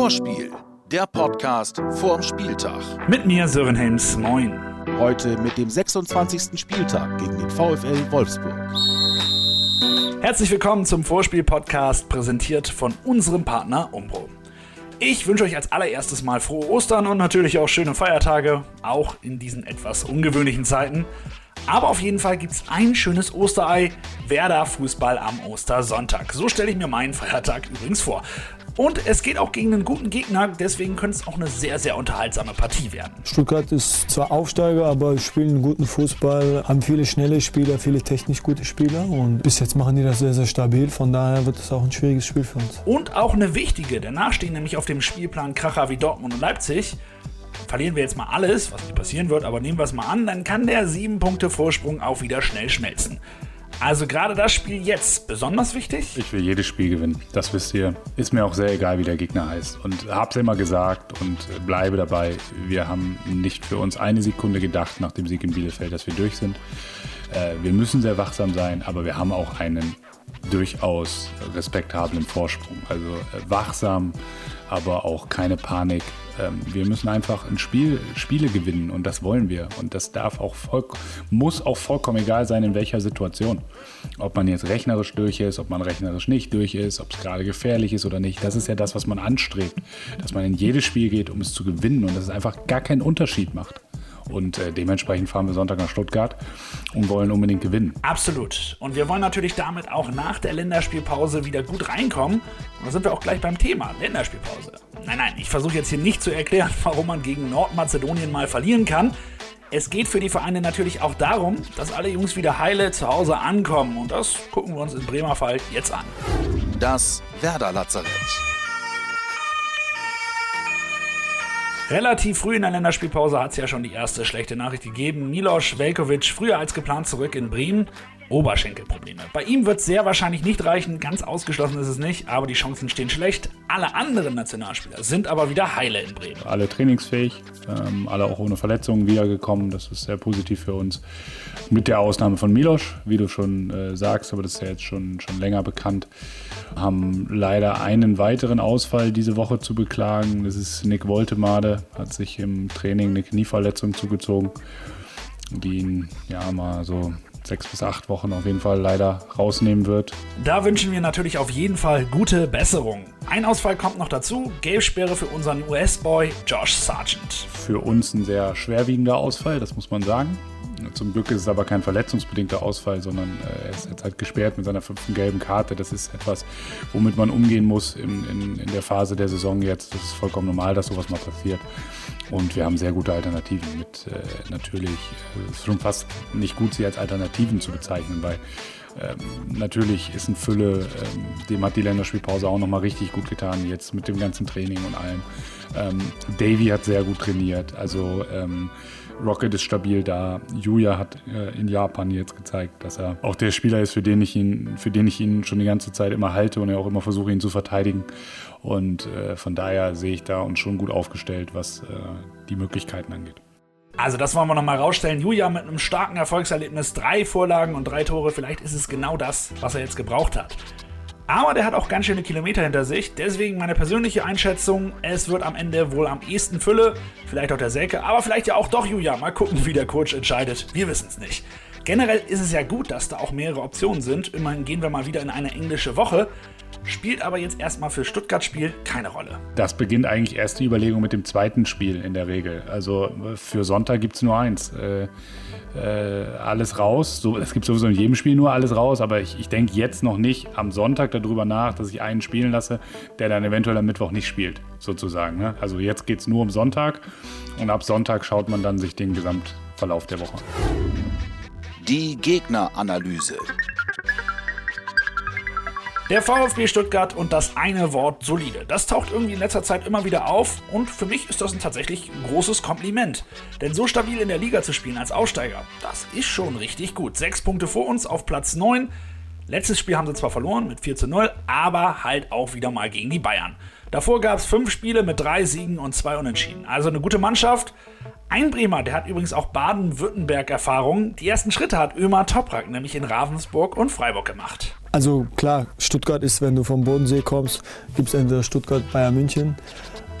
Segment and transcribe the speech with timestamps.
[0.00, 0.50] Vorspiel,
[0.90, 2.80] der Podcast vorm Spieltag.
[3.06, 4.58] Mit mir Sören Helms, moin.
[4.98, 6.58] Heute mit dem 26.
[6.58, 8.56] Spieltag gegen den VfL Wolfsburg.
[10.22, 14.30] Herzlich willkommen zum Vorspiel-Podcast, präsentiert von unserem Partner Umbro.
[15.00, 19.38] Ich wünsche euch als allererstes mal frohe Ostern und natürlich auch schöne Feiertage, auch in
[19.38, 21.04] diesen etwas ungewöhnlichen Zeiten.
[21.70, 23.92] Aber auf jeden Fall gibt es ein schönes Osterei,
[24.26, 26.32] Werder Fußball am Ostersonntag.
[26.32, 28.22] So stelle ich mir meinen Feiertag übrigens vor.
[28.76, 31.96] Und es geht auch gegen einen guten Gegner, deswegen könnte es auch eine sehr, sehr
[31.96, 33.12] unterhaltsame Partie werden.
[33.22, 38.42] Stuttgart ist zwar Aufsteiger, aber spielen einen guten Fußball, haben viele schnelle Spieler, viele technisch
[38.42, 40.88] gute Spieler und bis jetzt machen die das sehr, sehr stabil.
[40.88, 42.82] Von daher wird es auch ein schwieriges Spiel für uns.
[42.84, 46.96] Und auch eine wichtige, danach stehen nämlich auf dem Spielplan Kracher wie Dortmund und Leipzig.
[47.70, 50.26] Verlieren wir jetzt mal alles, was nicht passieren wird, aber nehmen wir es mal an,
[50.26, 53.20] dann kann der 7 Punkte Vorsprung auch wieder schnell schmelzen.
[53.78, 56.16] Also gerade das Spiel jetzt besonders wichtig?
[56.16, 57.22] Ich will jedes Spiel gewinnen.
[57.32, 57.94] Das wisst ihr.
[58.16, 59.84] Ist mir auch sehr egal, wie der Gegner heißt.
[59.84, 62.36] Und hab's immer gesagt und bleibe dabei.
[62.66, 66.14] Wir haben nicht für uns eine Sekunde gedacht nach dem Sieg in Bielefeld, dass wir
[66.14, 66.56] durch sind.
[67.32, 69.94] Äh, wir müssen sehr wachsam sein, aber wir haben auch einen
[70.50, 72.78] durchaus respektablen Vorsprung.
[72.88, 74.12] Also äh, wachsam,
[74.70, 76.02] aber auch keine Panik.
[76.40, 79.68] Ähm, wir müssen einfach ein Spiel, Spiele gewinnen und das wollen wir.
[79.80, 80.84] Und das darf auch voll,
[81.30, 83.62] muss auch vollkommen egal sein, in welcher Situation.
[84.18, 87.44] Ob man jetzt rechnerisch durch ist, ob man rechnerisch nicht durch ist, ob es gerade
[87.44, 88.42] gefährlich ist oder nicht.
[88.44, 89.74] Das ist ja das, was man anstrebt.
[90.22, 92.80] Dass man in jedes Spiel geht, um es zu gewinnen und dass es einfach gar
[92.80, 93.80] keinen Unterschied macht.
[94.30, 96.36] Und äh, dementsprechend fahren wir Sonntag nach Stuttgart
[96.94, 97.94] und wollen unbedingt gewinnen.
[98.02, 98.76] Absolut.
[98.80, 102.40] Und wir wollen natürlich damit auch nach der Länderspielpause wieder gut reinkommen.
[102.78, 104.72] Und da sind wir auch gleich beim Thema Länderspielpause.
[105.06, 108.84] Nein, nein, ich versuche jetzt hier nicht zu erklären, warum man gegen Nordmazedonien mal verlieren
[108.84, 109.12] kann.
[109.72, 113.38] Es geht für die Vereine natürlich auch darum, dass alle Jungs wieder heile zu Hause
[113.38, 113.98] ankommen.
[113.98, 116.04] Und das gucken wir uns in Bremerfall jetzt an.
[116.80, 117.72] Das Werder
[121.90, 125.28] Relativ früh in der Länderspielpause hat es ja schon die erste schlechte Nachricht gegeben.
[125.28, 127.88] Milos Velkovic früher als geplant zurück in Bremen.
[128.30, 129.22] Oberschenkelprobleme.
[129.32, 132.54] Bei ihm wird es sehr wahrscheinlich nicht reichen, ganz ausgeschlossen ist es nicht, aber die
[132.54, 133.50] Chancen stehen schlecht.
[133.68, 136.40] Alle anderen Nationalspieler sind aber wieder heile in Bremen.
[136.44, 141.02] Alle trainingsfähig, ähm, alle auch ohne Verletzungen wiedergekommen, das ist sehr positiv für uns.
[141.70, 144.82] Mit der Ausnahme von Milos, wie du schon äh, sagst, aber das ist ja jetzt
[144.82, 146.06] schon, schon länger bekannt,
[146.76, 150.44] haben leider einen weiteren Ausfall diese Woche zu beklagen.
[150.44, 154.50] Das ist Nick Woltemade, hat sich im Training eine Knieverletzung zugezogen,
[155.50, 157.12] die ihn ja mal so
[157.46, 160.12] sechs bis acht Wochen auf jeden Fall leider rausnehmen wird.
[160.44, 163.04] Da wünschen wir natürlich auf jeden Fall gute Besserung.
[163.28, 167.46] Ein Ausfall kommt noch dazu, Gelbsperre für unseren US-Boy Josh Sargent.
[167.52, 170.38] Für uns ein sehr schwerwiegender Ausfall, das muss man sagen.
[170.94, 174.56] Zum Glück ist es aber kein verletzungsbedingter Ausfall, sondern äh, er ist jetzt halt gesperrt
[174.56, 175.76] mit seiner fünften gelben Karte.
[175.76, 176.44] Das ist etwas,
[176.92, 179.94] womit man umgehen muss in, in, in der Phase der Saison jetzt.
[179.94, 181.60] Das ist vollkommen normal, dass sowas mal passiert.
[182.30, 186.56] Und wir haben sehr gute Alternativen mit äh, natürlich, äh, es ist schon fast nicht
[186.56, 188.38] gut, sie als Alternativen zu bezeichnen, weil
[189.00, 193.68] ähm, natürlich ist ein Fülle, ähm, dem hat die Länderspielpause auch nochmal richtig gut getan,
[193.68, 195.22] jetzt mit dem ganzen Training und allem.
[195.76, 196.00] Ähm,
[196.38, 198.70] Davy hat sehr gut trainiert, also ähm,
[199.24, 200.40] Rocket ist stabil da.
[200.60, 204.22] Yuya hat äh, in Japan jetzt gezeigt, dass er auch der Spieler ist, für den
[204.22, 206.86] ich ihn, für den ich ihn schon die ganze Zeit immer halte und er auch
[206.86, 208.04] immer versuche, ihn zu verteidigen.
[208.62, 211.86] Und äh, von daher sehe ich da uns schon gut aufgestellt, was äh,
[212.48, 213.40] die Möglichkeiten angeht.
[213.96, 215.20] Also das wollen wir nochmal rausstellen.
[215.20, 218.30] Julia mit einem starken Erfolgserlebnis, drei Vorlagen und drei Tore.
[218.30, 220.56] Vielleicht ist es genau das, was er jetzt gebraucht hat.
[221.26, 223.14] Aber der hat auch ganz schöne Kilometer hinter sich.
[223.14, 226.94] Deswegen meine persönliche Einschätzung, es wird am Ende wohl am ehesten Fülle.
[227.26, 229.16] Vielleicht auch der Selke, aber vielleicht ja auch doch Julia.
[229.16, 230.74] Mal gucken, wie der Coach entscheidet.
[230.74, 231.44] Wir wissen es nicht.
[231.84, 234.34] Generell ist es ja gut, dass da auch mehrere Optionen sind.
[234.34, 236.28] Immerhin gehen wir mal wieder in eine englische Woche.
[236.84, 239.38] Spielt aber jetzt erstmal für Stuttgart-Spiel keine Rolle.
[239.54, 242.62] Das beginnt eigentlich erst die Überlegung mit dem zweiten Spiel in der Regel.
[242.68, 244.72] Also für Sonntag gibt es nur eins.
[244.72, 245.08] Äh,
[245.74, 247.20] äh, alles raus.
[247.20, 250.02] So, es gibt sowieso in jedem Spiel nur alles raus, aber ich, ich denke jetzt
[250.02, 252.80] noch nicht am Sonntag darüber nach, dass ich einen spielen lasse,
[253.18, 255.38] der dann eventuell am Mittwoch nicht spielt, sozusagen.
[255.38, 255.54] Ne?
[255.60, 257.00] Also jetzt geht es nur um Sonntag
[257.60, 260.42] und ab Sonntag schaut man dann sich den Gesamtverlauf der Woche an.
[261.86, 263.36] Die Gegneranalyse.
[266.10, 268.64] Der VfB Stuttgart und das eine Wort solide.
[268.66, 271.60] Das taucht irgendwie in letzter Zeit immer wieder auf und für mich ist das ein
[271.60, 273.24] tatsächlich großes Kompliment.
[273.60, 277.16] Denn so stabil in der Liga zu spielen als Aussteiger, das ist schon richtig gut.
[277.16, 278.88] Sechs Punkte vor uns auf Platz 9.
[279.46, 282.90] Letztes Spiel haben sie zwar verloren mit 4 zu 0, aber halt auch wieder mal
[282.90, 283.54] gegen die Bayern.
[283.92, 286.66] Davor gab es fünf Spiele mit drei Siegen und zwei Unentschieden.
[286.66, 287.72] Also eine gute Mannschaft.
[288.28, 291.14] Ein Bremer, der hat übrigens auch Baden-Württemberg-Erfahrung.
[291.14, 294.74] Die ersten Schritte hat Ömer Toprak nämlich in Ravensburg und Freiburg gemacht.
[294.92, 297.62] Also klar, Stuttgart ist, wenn du vom Bodensee kommst,
[297.96, 299.56] gibt es entweder Stuttgart, Bayern München.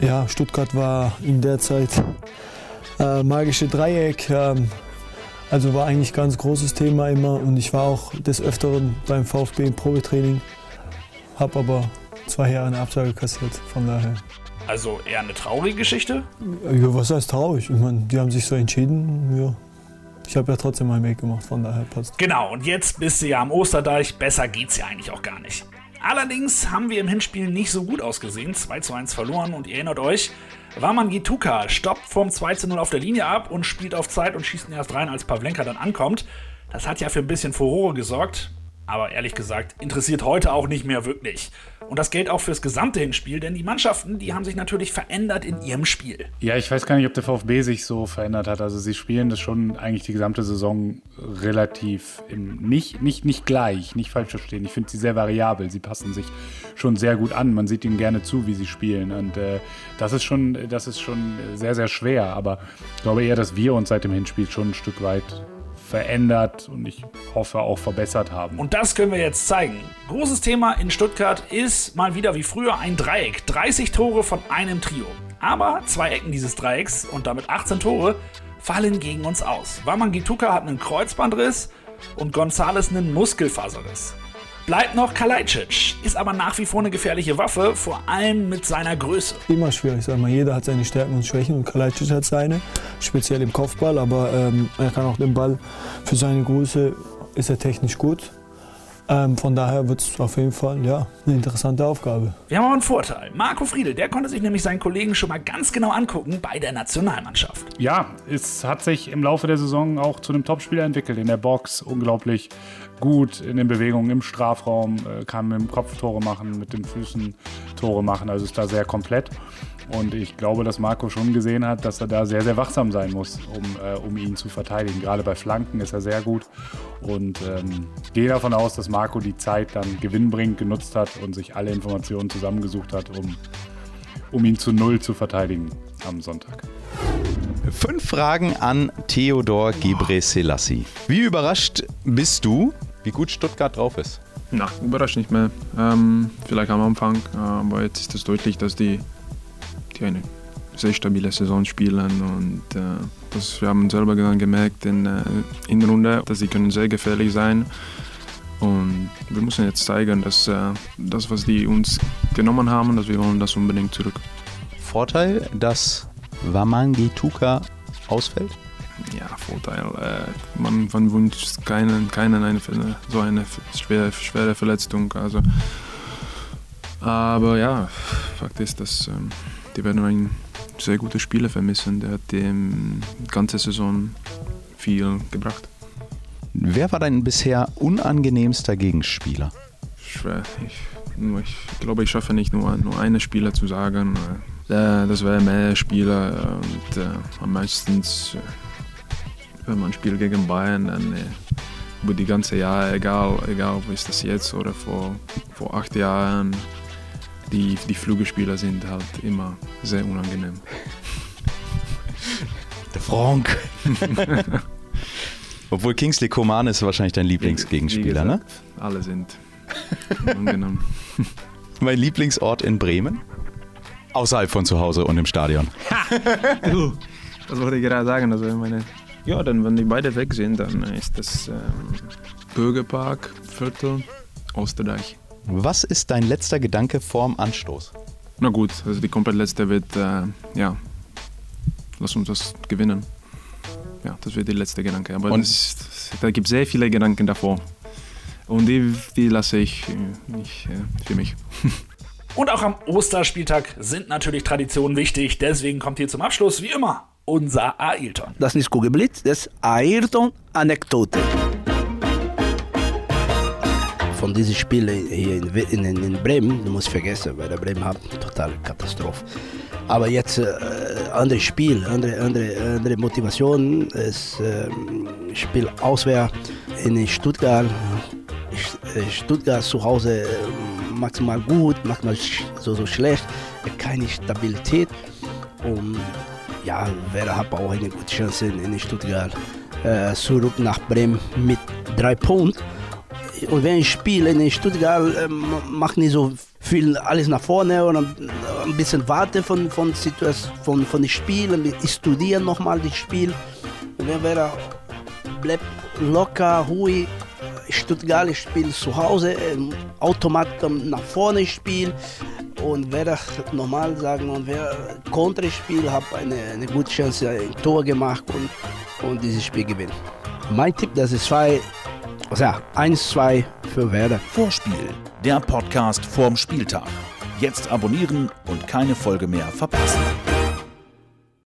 [0.00, 1.90] Ja, Stuttgart war in der Zeit
[2.98, 4.30] äh, magische Dreieck.
[4.30, 4.68] Ähm,
[5.50, 9.64] also war eigentlich ganz großes Thema immer und ich war auch des Öfteren beim VfB
[9.64, 10.40] im Probetraining,
[11.36, 11.90] habe aber
[12.26, 14.14] zwei Jahre eine Absage kassiert, von daher.
[14.68, 16.22] Also eher eine traurige Geschichte?
[16.40, 17.68] Ja, was heißt traurig?
[17.68, 19.54] Ich meine, die haben sich so entschieden, ja.
[20.30, 22.16] Ich habe ja trotzdem meinen Weg gemacht, von daher passt.
[22.16, 25.66] Genau, und jetzt bist du ja am Osterdeich, besser geht's ja eigentlich auch gar nicht.
[26.00, 29.74] Allerdings haben wir im Hinspiel nicht so gut ausgesehen, 2 zu 1 verloren und ihr
[29.74, 30.30] erinnert euch,
[30.78, 34.36] Waman Gituka stoppt vom 2 zu 0 auf der Linie ab und spielt auf Zeit
[34.36, 36.24] und schießt ihn erst rein, als Pavlenka dann ankommt.
[36.70, 38.52] Das hat ja für ein bisschen Furore gesorgt
[38.90, 41.50] aber ehrlich gesagt interessiert heute auch nicht mehr wirklich.
[41.88, 45.44] Und das gilt auch fürs gesamte Hinspiel, denn die Mannschaften, die haben sich natürlich verändert
[45.44, 46.26] in ihrem Spiel.
[46.38, 48.60] Ja, ich weiß gar nicht, ob der VfB sich so verändert hat.
[48.60, 53.96] Also sie spielen das schon eigentlich die gesamte Saison relativ im, nicht, nicht, nicht gleich,
[53.96, 54.64] nicht falsch verstehen.
[54.64, 55.68] Ich finde sie sehr variabel.
[55.68, 56.26] Sie passen sich
[56.76, 57.54] schon sehr gut an.
[57.54, 59.10] Man sieht ihnen gerne zu, wie sie spielen.
[59.10, 59.58] Und äh,
[59.98, 62.36] das ist schon, das ist schon sehr, sehr schwer.
[62.36, 62.60] Aber
[62.96, 65.44] ich glaube eher, dass wir uns seit dem Hinspiel schon ein Stück weit
[65.90, 67.04] verändert und ich
[67.34, 68.58] hoffe auch verbessert haben.
[68.58, 69.80] Und das können wir jetzt zeigen.
[70.08, 73.44] Großes Thema in Stuttgart ist mal wieder wie früher ein Dreieck.
[73.46, 75.06] 30 Tore von einem Trio.
[75.40, 78.14] Aber zwei Ecken dieses Dreiecks und damit 18 Tore
[78.58, 79.80] fallen gegen uns aus.
[79.84, 81.70] Wamangituka hat einen Kreuzbandriss
[82.16, 84.14] und Gonzales einen Muskelfaserriss.
[84.70, 88.94] Bleibt noch Kalajdzic, ist aber nach wie vor eine gefährliche Waffe, vor allem mit seiner
[88.94, 89.34] Größe.
[89.48, 90.30] Immer schwierig, sag mal.
[90.30, 92.60] Jeder hat seine Stärken und Schwächen und Kalajdzic hat seine,
[93.00, 95.58] speziell im Kopfball, aber ähm, er kann auch den Ball
[96.04, 96.94] für seine Größe
[97.34, 98.30] ist er technisch gut.
[99.08, 102.32] Ähm, von daher wird es auf jeden Fall ja, eine interessante Aufgabe.
[102.46, 103.32] Wir haben auch einen Vorteil.
[103.34, 106.70] Marco Friedel, der konnte sich nämlich seinen Kollegen schon mal ganz genau angucken bei der
[106.70, 107.66] Nationalmannschaft.
[107.80, 111.18] Ja, es hat sich im Laufe der Saison auch zu einem Topspieler entwickelt.
[111.18, 112.50] In der Box unglaublich
[113.00, 116.84] gut, in den Bewegungen im Strafraum, äh, kann mit dem Kopf Tore machen, mit den
[116.84, 117.34] Füßen
[117.76, 118.30] Tore machen.
[118.30, 119.30] Also ist da sehr komplett.
[119.98, 123.10] Und ich glaube, dass Marco schon gesehen hat, dass er da sehr, sehr wachsam sein
[123.10, 125.00] muss, um, äh, um ihn zu verteidigen.
[125.00, 126.44] Gerade bei Flanken ist er sehr gut.
[127.00, 131.56] Und ähm, gehe davon aus, dass Marco die Zeit dann gewinnbringend genutzt hat und sich
[131.56, 133.34] alle Informationen zusammengesucht hat, um,
[134.30, 135.70] um ihn zu Null zu verteidigen
[136.06, 136.62] am Sonntag.
[137.70, 140.84] Fünf Fragen an Theodor Gebre Selassie.
[141.08, 144.20] Wie überrascht bist du, wie gut Stuttgart drauf ist?
[144.50, 145.50] Na, überrascht nicht mehr.
[145.78, 149.00] Ähm, vielleicht am Anfang, aber jetzt ist es deutlich, dass die
[150.00, 150.22] die eine
[150.76, 152.80] sehr stabile Saison spielen und äh,
[153.30, 155.24] das, wir haben selber dann gemerkt in der
[155.68, 157.66] äh, Runde, dass sie können sehr gefährlich sein
[158.60, 161.98] und wir müssen jetzt zeigen, dass äh, das, was die uns
[162.34, 164.14] genommen haben, dass wir wollen das unbedingt zurück.
[164.78, 166.08] Vorteil, dass
[166.50, 167.60] Wamangituka
[168.08, 168.50] ausfällt?
[169.18, 169.84] Ja, Vorteil.
[170.00, 172.60] Äh, man, man wünscht keinen, keinen eine,
[173.08, 173.44] so eine
[173.74, 175.12] schwere, schwere Verletzung.
[175.14, 175.40] Also,
[177.00, 177.88] aber ja,
[178.38, 179.30] Fakt ist, dass ähm,
[179.76, 180.30] die werden einen
[180.78, 182.00] sehr guten Spieler vermissen.
[182.00, 182.52] Der hat die
[183.30, 184.14] ganze Saison
[184.76, 185.68] viel gebracht.
[186.52, 189.52] Wer war dein bisher unangenehmster Gegenspieler?
[190.04, 190.42] Schwer.
[190.66, 190.80] Ich,
[191.44, 194.14] ich glaube, ich schaffe nicht nur, nur einen Spieler zu sagen.
[194.68, 197.06] Äh, das wäre mehr Spieler und äh,
[197.40, 198.02] am meisten,
[199.70, 201.20] wenn man spielt gegen Bayern, dann äh,
[202.02, 205.14] über die ganze Jahre, egal, egal ob es das jetzt oder vor,
[205.54, 206.54] vor acht Jahren,
[207.52, 210.54] die, die Flügelspieler sind halt immer sehr unangenehm.
[212.94, 213.56] Der Frank.
[215.70, 218.40] Obwohl Kingsley Coman ist wahrscheinlich dein Lieblingsgegenspieler, ne?
[218.80, 219.38] Alle sind
[220.26, 220.80] unangenehm.
[221.80, 223.20] mein Lieblingsort in Bremen?
[224.12, 225.68] Außerhalb von zu Hause und im Stadion.
[227.48, 228.32] das wollte ich gerade sagen.
[228.32, 228.82] Also meine,
[229.24, 231.54] ja, dann, wenn die beide weg sind, dann ist das ähm,
[232.54, 234.02] Bürgerpark, Viertel,
[234.54, 235.16] Osterdeich.
[235.44, 237.92] Was ist dein letzter Gedanke vorm Anstoß?
[238.40, 240.22] Na gut, also die komplett letzte wird, äh,
[240.54, 240.76] ja,
[241.98, 243.04] lass uns das gewinnen.
[244.04, 245.14] Ja, das wird der letzte Gedanke.
[245.14, 247.60] Aber das, da gibt es sehr viele Gedanken davor.
[248.46, 249.84] Und die, die lasse ich,
[250.42, 251.36] ich äh, für mich.
[252.36, 255.38] Und auch am Osterspieltag sind natürlich Traditionen wichtig.
[255.38, 258.34] Deswegen kommt hier zum Abschluss, wie immer, unser Ailton.
[258.38, 261.20] Das ist Kugelblitz, das Ailton-Anekdote
[264.20, 267.96] von diesen Spielen hier in, in, in, Bremen, du musst vergessen, weil der Bremen hat
[268.20, 269.24] total Katastrophe.
[269.88, 270.44] Aber jetzt äh,
[271.12, 273.88] anderes Spiel, andere, andere, andere Motivation.
[273.94, 274.68] Es äh,
[275.34, 276.34] Spiel auswärts
[276.84, 277.66] in Stuttgart.
[278.94, 280.26] Äh, Stuttgart zu Hause äh,
[280.92, 282.16] maximal gut, maximal
[282.60, 283.24] so, so schlecht,
[283.78, 284.88] keine Stabilität.
[285.64, 285.96] Und
[286.64, 289.32] ja, wäre hat auch eine gute Chance in, Stuttgart.
[289.84, 291.58] Äh, zurück nach Bremen mit
[291.96, 292.60] drei Punkten
[293.48, 297.96] und wenn ich spiele in Stuttgart, ähm, mache nicht so viel alles nach vorne und
[297.96, 298.30] ein,
[298.64, 303.32] ein bisschen warte von von Situation, von von dem Spiel, ich studiere nochmal das Spiel.
[303.98, 304.52] Und wenn wir
[305.40, 305.64] bleibt
[306.00, 307.06] locker, ruhig.
[307.68, 311.92] Stuttgart ich spiele zu Hause, ähm, automatisch nach vorne spielen
[312.62, 313.18] und werde
[313.52, 314.76] normal sagen, und wer
[315.10, 319.92] Konter spielt, habe eine, eine gute Chance, ein Tor gemacht und, und dieses Spiel gewinnen.
[320.52, 321.60] Mein Tipp, das ist zwei,
[322.28, 324.18] also ja, 1-2 für Werder.
[324.18, 324.88] Vorspiel,
[325.24, 326.88] der Podcast vorm Spieltag.
[327.40, 330.00] Jetzt abonnieren und keine Folge mehr verpassen.